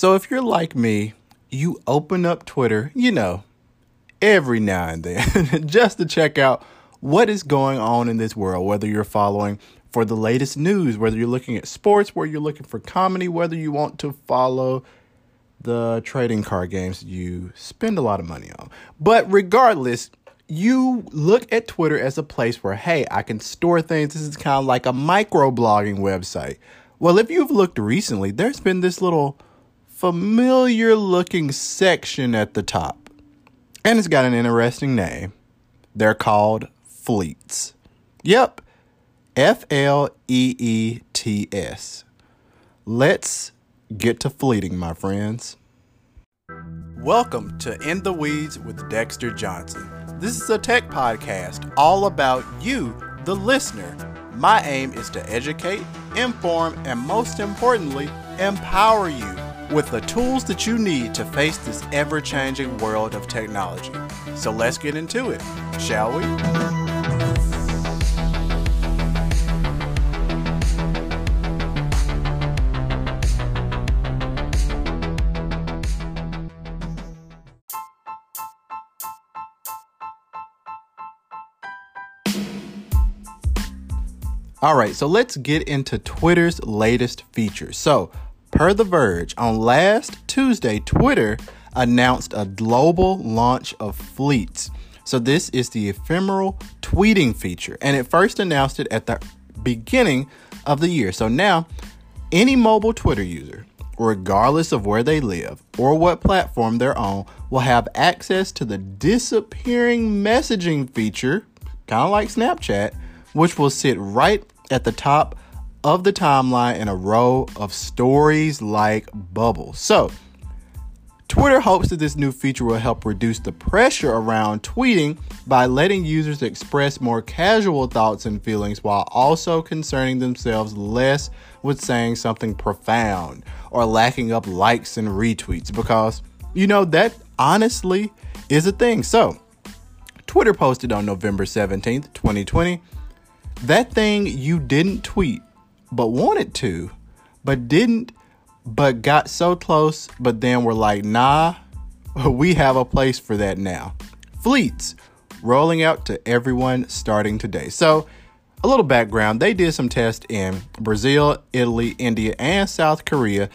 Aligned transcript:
So 0.00 0.14
if 0.14 0.30
you're 0.30 0.40
like 0.40 0.74
me, 0.74 1.12
you 1.50 1.78
open 1.86 2.24
up 2.24 2.46
Twitter, 2.46 2.90
you 2.94 3.12
know, 3.12 3.44
every 4.22 4.58
now 4.58 4.88
and 4.88 5.02
then 5.02 5.66
just 5.68 5.98
to 5.98 6.06
check 6.06 6.38
out 6.38 6.62
what 7.00 7.28
is 7.28 7.42
going 7.42 7.78
on 7.78 8.08
in 8.08 8.16
this 8.16 8.34
world, 8.34 8.66
whether 8.66 8.86
you're 8.86 9.04
following 9.04 9.58
for 9.90 10.06
the 10.06 10.16
latest 10.16 10.56
news, 10.56 10.96
whether 10.96 11.18
you're 11.18 11.26
looking 11.26 11.54
at 11.54 11.66
sports, 11.66 12.16
whether 12.16 12.30
you're 12.30 12.40
looking 12.40 12.64
for 12.64 12.78
comedy, 12.78 13.28
whether 13.28 13.54
you 13.54 13.72
want 13.72 13.98
to 13.98 14.12
follow 14.26 14.84
the 15.60 16.00
trading 16.02 16.42
card 16.42 16.70
games 16.70 17.04
you 17.04 17.52
spend 17.54 17.98
a 17.98 18.00
lot 18.00 18.20
of 18.20 18.26
money 18.26 18.50
on. 18.58 18.70
But 18.98 19.30
regardless, 19.30 20.10
you 20.48 21.04
look 21.10 21.46
at 21.52 21.68
Twitter 21.68 22.00
as 22.00 22.16
a 22.16 22.22
place 22.22 22.64
where, 22.64 22.76
hey, 22.76 23.04
I 23.10 23.22
can 23.22 23.38
store 23.38 23.82
things. 23.82 24.14
This 24.14 24.22
is 24.22 24.38
kind 24.38 24.60
of 24.60 24.64
like 24.64 24.86
a 24.86 24.94
micro 24.94 25.50
blogging 25.50 25.98
website. 25.98 26.56
Well, 26.98 27.18
if 27.18 27.30
you've 27.30 27.50
looked 27.50 27.78
recently, 27.78 28.30
there's 28.30 28.60
been 28.60 28.80
this 28.80 29.02
little 29.02 29.36
familiar 30.00 30.96
looking 30.96 31.52
section 31.52 32.34
at 32.34 32.54
the 32.54 32.62
top. 32.62 33.10
And 33.84 33.98
it's 33.98 34.08
got 34.08 34.24
an 34.24 34.32
interesting 34.32 34.94
name. 34.94 35.34
They're 35.94 36.14
called 36.14 36.68
fleets. 36.82 37.74
Yep, 38.22 38.62
F 39.36 39.66
L 39.70 40.08
E 40.26 40.56
E 40.58 41.00
T 41.12 41.48
S. 41.52 42.04
Let's 42.86 43.52
get 43.94 44.20
to 44.20 44.30
fleeting, 44.30 44.78
my 44.78 44.94
friends. 44.94 45.58
Welcome 46.96 47.58
to 47.58 47.78
In 47.86 48.02
the 48.02 48.14
Weeds 48.14 48.58
with 48.58 48.88
Dexter 48.88 49.30
Johnson. 49.30 49.86
This 50.18 50.40
is 50.40 50.48
a 50.48 50.56
tech 50.56 50.88
podcast 50.88 51.70
all 51.76 52.06
about 52.06 52.42
you, 52.62 52.96
the 53.26 53.36
listener. 53.36 53.94
My 54.34 54.62
aim 54.62 54.94
is 54.94 55.10
to 55.10 55.30
educate, 55.30 55.82
inform, 56.16 56.80
and 56.86 56.98
most 56.98 57.38
importantly, 57.38 58.08
empower 58.38 59.10
you 59.10 59.36
with 59.70 59.90
the 59.90 60.00
tools 60.02 60.44
that 60.44 60.66
you 60.66 60.78
need 60.78 61.14
to 61.14 61.24
face 61.24 61.58
this 61.58 61.84
ever 61.92 62.20
changing 62.20 62.76
world 62.78 63.14
of 63.14 63.28
technology. 63.28 63.92
So 64.34 64.50
let's 64.50 64.78
get 64.78 64.96
into 64.96 65.30
it, 65.30 65.42
shall 65.78 66.16
we? 66.16 66.24
All 84.62 84.76
right, 84.76 84.94
so 84.94 85.06
let's 85.06 85.38
get 85.38 85.62
into 85.62 85.98
Twitter's 85.98 86.62
latest 86.64 87.22
features. 87.32 87.78
So, 87.78 88.10
Per 88.60 88.74
The 88.74 88.84
Verge, 88.84 89.34
on 89.38 89.56
last 89.56 90.18
Tuesday, 90.28 90.80
Twitter 90.80 91.38
announced 91.74 92.34
a 92.36 92.44
global 92.44 93.16
launch 93.16 93.74
of 93.80 93.96
Fleets. 93.96 94.70
So, 95.04 95.18
this 95.18 95.48
is 95.48 95.70
the 95.70 95.88
ephemeral 95.88 96.58
tweeting 96.82 97.34
feature, 97.34 97.78
and 97.80 97.96
it 97.96 98.10
first 98.10 98.38
announced 98.38 98.78
it 98.78 98.86
at 98.90 99.06
the 99.06 99.18
beginning 99.62 100.28
of 100.66 100.80
the 100.80 100.90
year. 100.90 101.10
So, 101.10 101.26
now 101.26 101.68
any 102.32 102.54
mobile 102.54 102.92
Twitter 102.92 103.22
user, 103.22 103.64
regardless 103.98 104.72
of 104.72 104.84
where 104.84 105.02
they 105.02 105.20
live 105.20 105.62
or 105.78 105.94
what 105.94 106.20
platform 106.20 106.76
they're 106.76 106.98
on, 106.98 107.24
will 107.48 107.60
have 107.60 107.88
access 107.94 108.52
to 108.52 108.66
the 108.66 108.76
disappearing 108.76 110.22
messaging 110.22 110.90
feature, 110.90 111.46
kind 111.86 112.04
of 112.04 112.10
like 112.10 112.28
Snapchat, 112.28 112.92
which 113.32 113.58
will 113.58 113.70
sit 113.70 113.96
right 113.98 114.44
at 114.70 114.84
the 114.84 114.92
top 114.92 115.34
of 115.84 116.04
the 116.04 116.12
timeline 116.12 116.78
in 116.78 116.88
a 116.88 116.94
row 116.94 117.46
of 117.56 117.72
stories 117.72 118.60
like 118.60 119.08
bubbles. 119.32 119.78
So, 119.78 120.10
Twitter 121.28 121.60
hopes 121.60 121.90
that 121.90 122.00
this 122.00 122.16
new 122.16 122.32
feature 122.32 122.64
will 122.64 122.76
help 122.76 123.04
reduce 123.04 123.38
the 123.38 123.52
pressure 123.52 124.10
around 124.10 124.64
tweeting 124.64 125.16
by 125.46 125.64
letting 125.66 126.04
users 126.04 126.42
express 126.42 127.00
more 127.00 127.22
casual 127.22 127.86
thoughts 127.86 128.26
and 128.26 128.42
feelings 128.42 128.82
while 128.82 129.04
also 129.12 129.62
concerning 129.62 130.18
themselves 130.18 130.76
less 130.76 131.30
with 131.62 131.80
saying 131.80 132.16
something 132.16 132.52
profound 132.52 133.44
or 133.70 133.84
lacking 133.84 134.32
up 134.32 134.48
likes 134.48 134.96
and 134.96 135.06
retweets 135.06 135.72
because, 135.72 136.20
you 136.52 136.66
know, 136.66 136.84
that 136.84 137.14
honestly 137.38 138.12
is 138.48 138.66
a 138.66 138.72
thing. 138.72 139.04
So, 139.04 139.40
Twitter 140.26 140.52
posted 140.52 140.90
on 140.90 141.06
November 141.06 141.44
17th, 141.44 142.12
2020, 142.12 142.82
that 143.62 143.92
thing 143.92 144.26
you 144.26 144.58
didn't 144.58 145.04
tweet 145.04 145.42
but 145.92 146.08
wanted 146.08 146.54
to, 146.54 146.90
but 147.44 147.68
didn't, 147.68 148.12
but 148.66 149.02
got 149.02 149.28
so 149.28 149.56
close, 149.56 150.08
but 150.18 150.40
then 150.40 150.64
were 150.64 150.74
like, 150.74 151.04
nah, 151.04 151.54
we 152.28 152.54
have 152.54 152.76
a 152.76 152.84
place 152.84 153.18
for 153.18 153.36
that 153.36 153.58
now. 153.58 153.94
Fleets 154.42 154.94
rolling 155.42 155.82
out 155.82 156.06
to 156.06 156.28
everyone 156.28 156.88
starting 156.88 157.38
today. 157.38 157.68
So, 157.68 158.06
a 158.62 158.68
little 158.68 158.84
background 158.84 159.40
they 159.40 159.54
did 159.54 159.72
some 159.72 159.88
tests 159.88 160.26
in 160.28 160.60
Brazil, 160.78 161.38
Italy, 161.52 161.94
India, 161.98 162.34
and 162.38 162.68
South 162.68 163.06
Korea. 163.06 163.48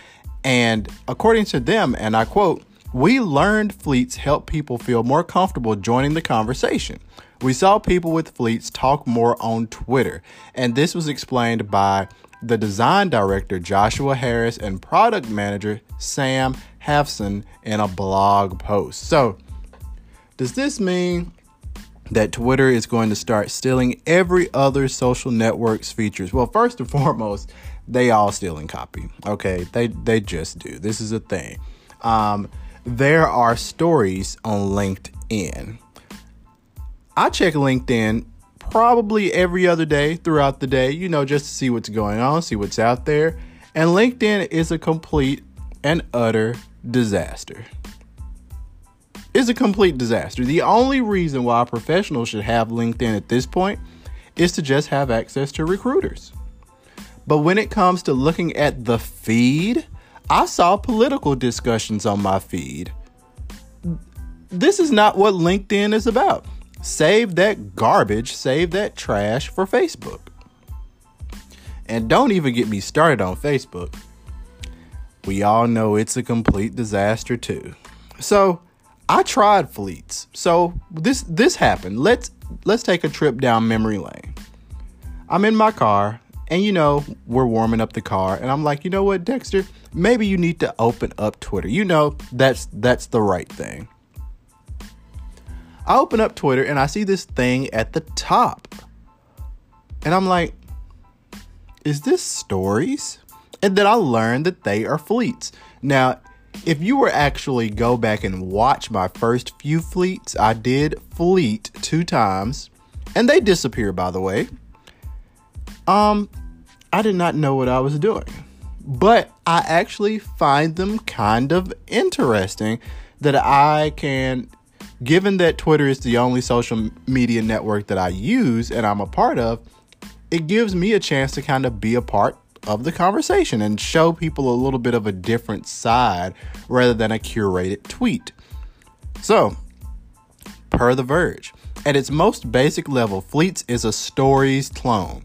And 0.43 0.87
according 1.07 1.45
to 1.45 1.59
them, 1.59 1.95
and 1.99 2.15
I 2.15 2.25
quote, 2.25 2.63
we 2.93 3.19
learned 3.19 3.75
fleets 3.75 4.15
help 4.15 4.49
people 4.49 4.77
feel 4.77 5.03
more 5.03 5.23
comfortable 5.23 5.75
joining 5.75 6.13
the 6.13 6.21
conversation. 6.21 6.99
We 7.41 7.51
saw 7.51 7.77
people 7.77 8.11
with 8.11 8.29
fleets 8.29 8.69
talk 8.69 9.05
more 9.05 9.35
on 9.41 9.67
Twitter, 9.67 10.23
and 10.53 10.75
this 10.75 10.95
was 10.95 11.07
explained 11.07 11.69
by 11.69 12.07
the 12.47 12.57
design 12.57 13.09
director 13.09 13.59
Joshua 13.59 14.15
Harris 14.15 14.57
and 14.57 14.81
product 14.81 15.29
manager 15.29 15.81
Sam 15.97 16.55
Haveson 16.85 17.43
in 17.63 17.79
a 17.79 17.87
blog 17.87 18.59
post. 18.59 19.07
So, 19.07 19.37
does 20.37 20.53
this 20.53 20.79
mean 20.79 21.31
that 22.11 22.31
Twitter 22.31 22.69
is 22.69 22.85
going 22.85 23.09
to 23.09 23.15
start 23.15 23.49
stealing 23.49 24.01
every 24.05 24.53
other 24.53 24.87
social 24.87 25.31
network's 25.31 25.91
features? 25.91 26.31
Well, 26.31 26.45
first 26.45 26.79
and 26.79 26.89
foremost, 26.91 27.51
they 27.87 28.11
all 28.11 28.31
stealing 28.31 28.67
copy. 28.67 29.09
Okay, 29.25 29.65
they 29.71 29.87
they 29.87 30.19
just 30.19 30.59
do. 30.59 30.77
This 30.77 31.01
is 31.01 31.11
a 31.11 31.19
thing. 31.19 31.59
Um, 32.01 32.49
there 32.85 33.27
are 33.27 33.57
stories 33.57 34.37
on 34.45 34.69
LinkedIn. 34.69 35.79
I 37.17 37.29
check 37.29 37.55
LinkedIn 37.55 38.25
probably 38.75 39.31
every 39.31 39.65
other 39.65 39.85
day 39.85 40.17
throughout 40.17 40.59
the 40.59 40.67
day, 40.67 40.91
you 40.91 41.07
know, 41.07 41.23
just 41.23 41.45
to 41.45 41.51
see 41.51 41.69
what's 41.69 41.87
going 41.87 42.19
on, 42.19 42.41
see 42.41 42.57
what's 42.57 42.77
out 42.77 43.05
there. 43.05 43.39
And 43.73 43.91
LinkedIn 43.91 44.49
is 44.51 44.69
a 44.69 44.77
complete 44.77 45.45
and 45.81 46.03
utter 46.13 46.55
disaster. 46.91 47.63
It's 49.33 49.47
a 49.47 49.53
complete 49.53 49.97
disaster. 49.97 50.43
The 50.43 50.61
only 50.61 50.99
reason 50.99 51.45
why 51.45 51.61
a 51.61 51.65
professional 51.65 52.25
should 52.25 52.41
have 52.41 52.67
LinkedIn 52.67 53.15
at 53.15 53.29
this 53.29 53.45
point 53.45 53.79
is 54.35 54.51
to 54.51 54.61
just 54.61 54.89
have 54.89 55.09
access 55.09 55.53
to 55.53 55.63
recruiters. 55.63 56.33
But 57.25 57.37
when 57.37 57.57
it 57.57 57.71
comes 57.71 58.03
to 58.03 58.13
looking 58.13 58.53
at 58.57 58.83
the 58.83 58.99
feed, 58.99 59.85
I 60.29 60.47
saw 60.47 60.75
political 60.75 61.33
discussions 61.33 62.05
on 62.05 62.21
my 62.21 62.39
feed. 62.39 62.91
This 64.49 64.81
is 64.81 64.91
not 64.91 65.17
what 65.17 65.33
LinkedIn 65.33 65.93
is 65.93 66.07
about. 66.07 66.45
Save 66.85 67.33
that 67.33 67.75
garbage, 67.75 68.35
save 68.35 68.69
that 68.71 68.95
trash 68.95 69.49
for 69.49 69.65
Facebook. 69.65 70.19
And 71.87 72.07
don't 72.07 72.31
even 72.31 72.53
get 72.53 72.67
me 72.67 72.79
started 72.79 73.21
on 73.21 73.37
Facebook. 73.37 73.97
We 75.25 75.41
all 75.41 75.65
know 75.65 75.95
it's 75.95 76.15
a 76.15 76.21
complete 76.21 76.75
disaster 76.75 77.37
too. 77.37 77.73
So, 78.19 78.61
I 79.09 79.23
tried 79.23 79.71
fleets. 79.71 80.27
So, 80.33 80.79
this 80.91 81.23
this 81.27 81.55
happened. 81.55 81.99
Let's 81.99 82.29
let's 82.65 82.83
take 82.83 83.03
a 83.03 83.09
trip 83.09 83.41
down 83.41 83.67
memory 83.67 83.97
lane. 83.97 84.35
I'm 85.27 85.43
in 85.43 85.55
my 85.55 85.71
car 85.71 86.21
and 86.49 86.63
you 86.63 86.71
know, 86.71 87.03
we're 87.25 87.47
warming 87.47 87.81
up 87.81 87.93
the 87.93 88.01
car 88.01 88.37
and 88.37 88.51
I'm 88.51 88.63
like, 88.63 88.83
"You 88.83 88.91
know 88.91 89.03
what, 89.03 89.25
Dexter? 89.25 89.65
Maybe 89.91 90.27
you 90.27 90.37
need 90.37 90.59
to 90.59 90.75
open 90.77 91.13
up 91.17 91.39
Twitter." 91.39 91.67
You 91.67 91.83
know, 91.83 92.15
that's 92.31 92.67
that's 92.73 93.07
the 93.07 93.23
right 93.23 93.49
thing. 93.49 93.87
I 95.85 95.97
open 95.97 96.19
up 96.19 96.35
Twitter 96.35 96.63
and 96.63 96.79
I 96.79 96.87
see 96.87 97.03
this 97.03 97.25
thing 97.25 97.69
at 97.73 97.93
the 97.93 98.01
top. 98.01 98.73
And 100.03 100.13
I'm 100.13 100.27
like, 100.27 100.53
is 101.83 102.01
this 102.01 102.21
stories? 102.21 103.19
And 103.61 103.75
then 103.75 103.87
I 103.87 103.93
learned 103.93 104.45
that 104.45 104.63
they 104.63 104.85
are 104.85 104.97
fleets. 104.97 105.51
Now, 105.81 106.19
if 106.65 106.81
you 106.81 106.97
were 106.97 107.09
actually 107.09 107.69
go 107.69 107.97
back 107.97 108.23
and 108.23 108.51
watch 108.51 108.89
my 108.89 109.07
first 109.07 109.59
few 109.61 109.81
fleets, 109.81 110.35
I 110.39 110.53
did 110.53 110.99
fleet 111.15 111.71
two 111.81 112.03
times, 112.03 112.69
and 113.15 113.29
they 113.29 113.39
disappear 113.39 113.91
by 113.91 114.11
the 114.11 114.21
way. 114.21 114.47
Um, 115.87 116.29
I 116.91 117.01
did 117.01 117.15
not 117.15 117.35
know 117.35 117.55
what 117.55 117.69
I 117.69 117.79
was 117.79 117.99
doing. 117.99 118.23
But 118.87 119.31
I 119.45 119.63
actually 119.67 120.19
find 120.19 120.75
them 120.75 120.99
kind 120.99 121.51
of 121.51 121.73
interesting 121.87 122.79
that 123.19 123.35
I 123.35 123.91
can 123.95 124.49
given 125.03 125.37
that 125.37 125.57
Twitter 125.57 125.87
is 125.87 125.99
the 125.99 126.17
only 126.17 126.41
social 126.41 126.89
media 127.07 127.41
network 127.41 127.87
that 127.87 127.97
I 127.97 128.09
use 128.09 128.71
and 128.71 128.85
I'm 128.85 129.01
a 129.01 129.07
part 129.07 129.39
of, 129.39 129.59
it 130.31 130.47
gives 130.47 130.75
me 130.75 130.93
a 130.93 130.99
chance 130.99 131.31
to 131.33 131.41
kind 131.41 131.65
of 131.65 131.79
be 131.79 131.95
a 131.95 132.01
part 132.01 132.37
of 132.67 132.83
the 132.83 132.91
conversation 132.91 133.61
and 133.61 133.79
show 133.79 134.11
people 134.11 134.53
a 134.53 134.55
little 134.55 134.79
bit 134.79 134.93
of 134.93 135.05
a 135.05 135.11
different 135.11 135.67
side 135.67 136.33
rather 136.67 136.93
than 136.93 137.11
a 137.11 137.19
curated 137.19 137.83
tweet. 137.83 138.31
So, 139.21 139.55
per 140.71 140.95
The 140.95 141.03
Verge, 141.03 141.53
at 141.85 141.95
its 141.95 142.09
most 142.09 142.51
basic 142.51 142.89
level, 142.89 143.21
Fleets 143.21 143.63
is 143.67 143.85
a 143.85 143.93
stories 143.93 144.69
clone, 144.69 145.23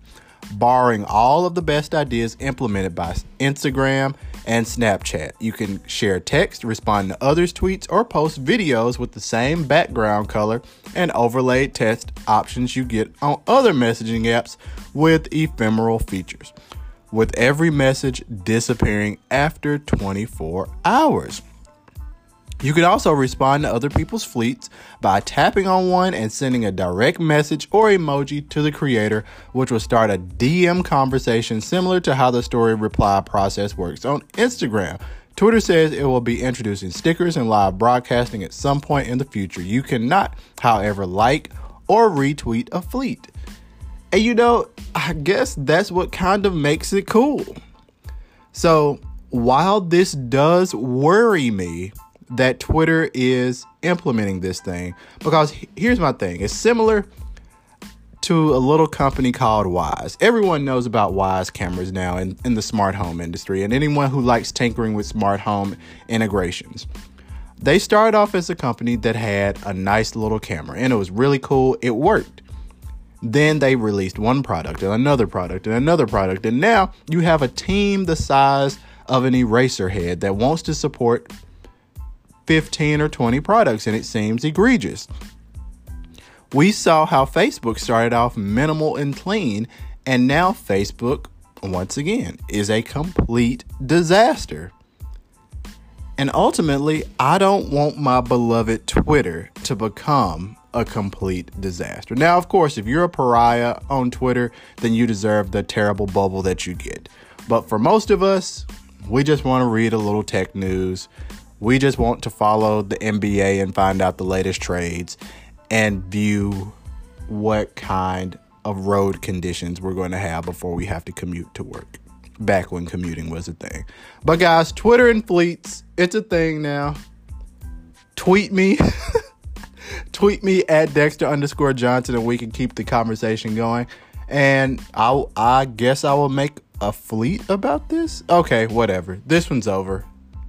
borrowing 0.52 1.04
all 1.04 1.46
of 1.46 1.54
the 1.54 1.62
best 1.62 1.94
ideas 1.94 2.36
implemented 2.40 2.94
by 2.94 3.14
Instagram 3.38 4.14
and 4.46 4.66
Snapchat. 4.66 5.32
You 5.38 5.52
can 5.52 5.84
share 5.86 6.20
text, 6.20 6.64
respond 6.64 7.10
to 7.10 7.22
others' 7.22 7.52
tweets, 7.52 7.86
or 7.90 8.04
post 8.04 8.44
videos 8.44 8.98
with 8.98 9.12
the 9.12 9.20
same 9.20 9.64
background 9.64 10.28
color 10.28 10.62
and 10.94 11.10
overlay 11.12 11.66
text 11.66 12.12
options 12.26 12.76
you 12.76 12.84
get 12.84 13.12
on 13.22 13.40
other 13.46 13.72
messaging 13.72 14.22
apps 14.22 14.56
with 14.94 15.32
ephemeral 15.32 15.98
features, 15.98 16.52
with 17.12 17.36
every 17.36 17.70
message 17.70 18.24
disappearing 18.44 19.18
after 19.30 19.78
24 19.78 20.68
hours. 20.84 21.42
You 22.62 22.74
can 22.74 22.84
also 22.84 23.12
respond 23.12 23.62
to 23.62 23.72
other 23.72 23.88
people's 23.88 24.22
fleets 24.22 24.68
by 25.00 25.20
tapping 25.20 25.66
on 25.66 25.88
one 25.88 26.12
and 26.12 26.30
sending 26.30 26.66
a 26.66 26.70
direct 26.70 27.18
message 27.18 27.66
or 27.70 27.88
emoji 27.88 28.46
to 28.50 28.60
the 28.60 28.70
creator, 28.70 29.24
which 29.52 29.70
will 29.70 29.80
start 29.80 30.10
a 30.10 30.18
DM 30.18 30.84
conversation 30.84 31.62
similar 31.62 32.00
to 32.00 32.14
how 32.14 32.30
the 32.30 32.42
story 32.42 32.74
reply 32.74 33.22
process 33.22 33.78
works 33.78 34.04
on 34.04 34.20
Instagram. 34.32 35.00
Twitter 35.36 35.60
says 35.60 35.92
it 35.92 36.04
will 36.04 36.20
be 36.20 36.42
introducing 36.42 36.90
stickers 36.90 37.38
and 37.38 37.48
live 37.48 37.78
broadcasting 37.78 38.44
at 38.44 38.52
some 38.52 38.78
point 38.78 39.08
in 39.08 39.16
the 39.16 39.24
future. 39.24 39.62
You 39.62 39.82
cannot, 39.82 40.36
however, 40.60 41.06
like 41.06 41.50
or 41.88 42.10
retweet 42.10 42.68
a 42.72 42.82
fleet. 42.82 43.28
And 44.12 44.20
you 44.20 44.34
know, 44.34 44.68
I 44.94 45.14
guess 45.14 45.54
that's 45.56 45.90
what 45.90 46.12
kind 46.12 46.44
of 46.44 46.54
makes 46.54 46.92
it 46.92 47.06
cool. 47.06 47.56
So, 48.52 49.00
while 49.30 49.80
this 49.80 50.12
does 50.12 50.74
worry 50.74 51.50
me, 51.50 51.92
that 52.30 52.60
Twitter 52.60 53.10
is 53.12 53.66
implementing 53.82 54.40
this 54.40 54.60
thing 54.60 54.94
because 55.18 55.52
here's 55.76 55.98
my 55.98 56.12
thing 56.12 56.40
it's 56.40 56.54
similar 56.54 57.06
to 58.22 58.54
a 58.54 58.58
little 58.58 58.86
company 58.86 59.32
called 59.32 59.66
Wyze. 59.66 60.16
Everyone 60.20 60.64
knows 60.64 60.86
about 60.86 61.12
Wyze 61.12 61.52
cameras 61.52 61.90
now 61.90 62.18
in, 62.18 62.36
in 62.44 62.54
the 62.54 62.62
smart 62.62 62.94
home 62.94 63.20
industry, 63.20 63.62
and 63.62 63.72
anyone 63.72 64.10
who 64.10 64.20
likes 64.20 64.52
tinkering 64.52 64.94
with 64.94 65.06
smart 65.06 65.40
home 65.40 65.76
integrations. 66.08 66.86
They 67.58 67.78
started 67.78 68.16
off 68.16 68.34
as 68.34 68.48
a 68.48 68.54
company 68.54 68.96
that 68.96 69.16
had 69.16 69.58
a 69.66 69.72
nice 69.72 70.16
little 70.16 70.38
camera, 70.38 70.78
and 70.78 70.92
it 70.92 70.96
was 70.96 71.10
really 71.10 71.38
cool. 71.38 71.76
It 71.82 71.90
worked. 71.90 72.42
Then 73.22 73.58
they 73.58 73.76
released 73.76 74.18
one 74.18 74.42
product 74.42 74.82
and 74.82 74.92
another 74.92 75.26
product 75.26 75.66
and 75.66 75.76
another 75.76 76.06
product, 76.06 76.46
and 76.46 76.60
now 76.60 76.92
you 77.08 77.20
have 77.20 77.42
a 77.42 77.48
team 77.48 78.04
the 78.04 78.16
size 78.16 78.78
of 79.06 79.24
an 79.24 79.34
eraser 79.34 79.88
head 79.88 80.20
that 80.20 80.36
wants 80.36 80.62
to 80.62 80.74
support 80.74 81.30
15 82.50 83.00
or 83.00 83.08
20 83.08 83.38
products, 83.38 83.86
and 83.86 83.94
it 83.94 84.04
seems 84.04 84.42
egregious. 84.42 85.06
We 86.52 86.72
saw 86.72 87.06
how 87.06 87.24
Facebook 87.24 87.78
started 87.78 88.12
off 88.12 88.36
minimal 88.36 88.96
and 88.96 89.16
clean, 89.16 89.68
and 90.04 90.26
now 90.26 90.50
Facebook, 90.50 91.26
once 91.62 91.96
again, 91.96 92.38
is 92.48 92.68
a 92.68 92.82
complete 92.82 93.64
disaster. 93.86 94.72
And 96.18 96.28
ultimately, 96.34 97.04
I 97.20 97.38
don't 97.38 97.70
want 97.70 97.98
my 97.98 98.20
beloved 98.20 98.88
Twitter 98.88 99.52
to 99.62 99.76
become 99.76 100.56
a 100.74 100.84
complete 100.84 101.52
disaster. 101.60 102.16
Now, 102.16 102.36
of 102.36 102.48
course, 102.48 102.78
if 102.78 102.84
you're 102.84 103.04
a 103.04 103.08
pariah 103.08 103.78
on 103.88 104.10
Twitter, 104.10 104.50
then 104.78 104.92
you 104.92 105.06
deserve 105.06 105.52
the 105.52 105.62
terrible 105.62 106.06
bubble 106.06 106.42
that 106.42 106.66
you 106.66 106.74
get. 106.74 107.08
But 107.48 107.68
for 107.68 107.78
most 107.78 108.10
of 108.10 108.24
us, 108.24 108.66
we 109.08 109.22
just 109.22 109.44
want 109.44 109.62
to 109.62 109.66
read 109.66 109.92
a 109.92 109.98
little 109.98 110.24
tech 110.24 110.56
news, 110.56 111.08
we 111.60 111.78
just 111.78 111.98
want 111.98 112.22
to 112.22 112.30
follow 112.30 112.82
the 112.82 112.96
NBA 112.96 113.62
and 113.62 113.74
find 113.74 114.00
out 114.00 114.16
the 114.16 114.24
latest 114.24 114.60
trades 114.60 115.16
and 115.70 116.02
view 116.04 116.72
what 117.28 117.76
kind 117.76 118.38
of 118.64 118.86
road 118.86 119.22
conditions 119.22 119.80
we're 119.80 119.94
going 119.94 120.10
to 120.10 120.18
have 120.18 120.44
before 120.44 120.74
we 120.74 120.86
have 120.86 121.04
to 121.04 121.12
commute 121.12 121.54
to 121.54 121.62
work. 121.62 121.98
Back 122.40 122.72
when 122.72 122.86
commuting 122.86 123.28
was 123.28 123.48
a 123.48 123.52
thing. 123.52 123.84
But 124.24 124.40
guys, 124.40 124.72
Twitter 124.72 125.10
and 125.10 125.26
fleets, 125.26 125.84
it's 125.98 126.14
a 126.14 126.22
thing 126.22 126.62
now. 126.62 126.94
Tweet 128.16 128.52
me. 128.52 128.78
Tweet 130.12 130.42
me 130.42 130.64
at 130.68 130.92
Dexter 130.94 131.26
underscore 131.26 131.72
Johnson 131.72 132.14
and 132.14 132.24
we 132.24 132.38
can 132.38 132.50
keep 132.50 132.74
the 132.74 132.84
conversation 132.84 133.54
going. 133.54 133.86
And 134.28 134.80
I 134.94 135.24
I 135.36 135.64
guess 135.66 136.04
I 136.04 136.14
will 136.14 136.28
make 136.28 136.58
a 136.80 136.92
fleet 136.92 137.48
about 137.50 137.88
this. 137.90 138.22
Okay, 138.30 138.66
whatever. 138.66 139.20
This 139.26 139.50
one's 139.50 139.68
over. 139.68 140.06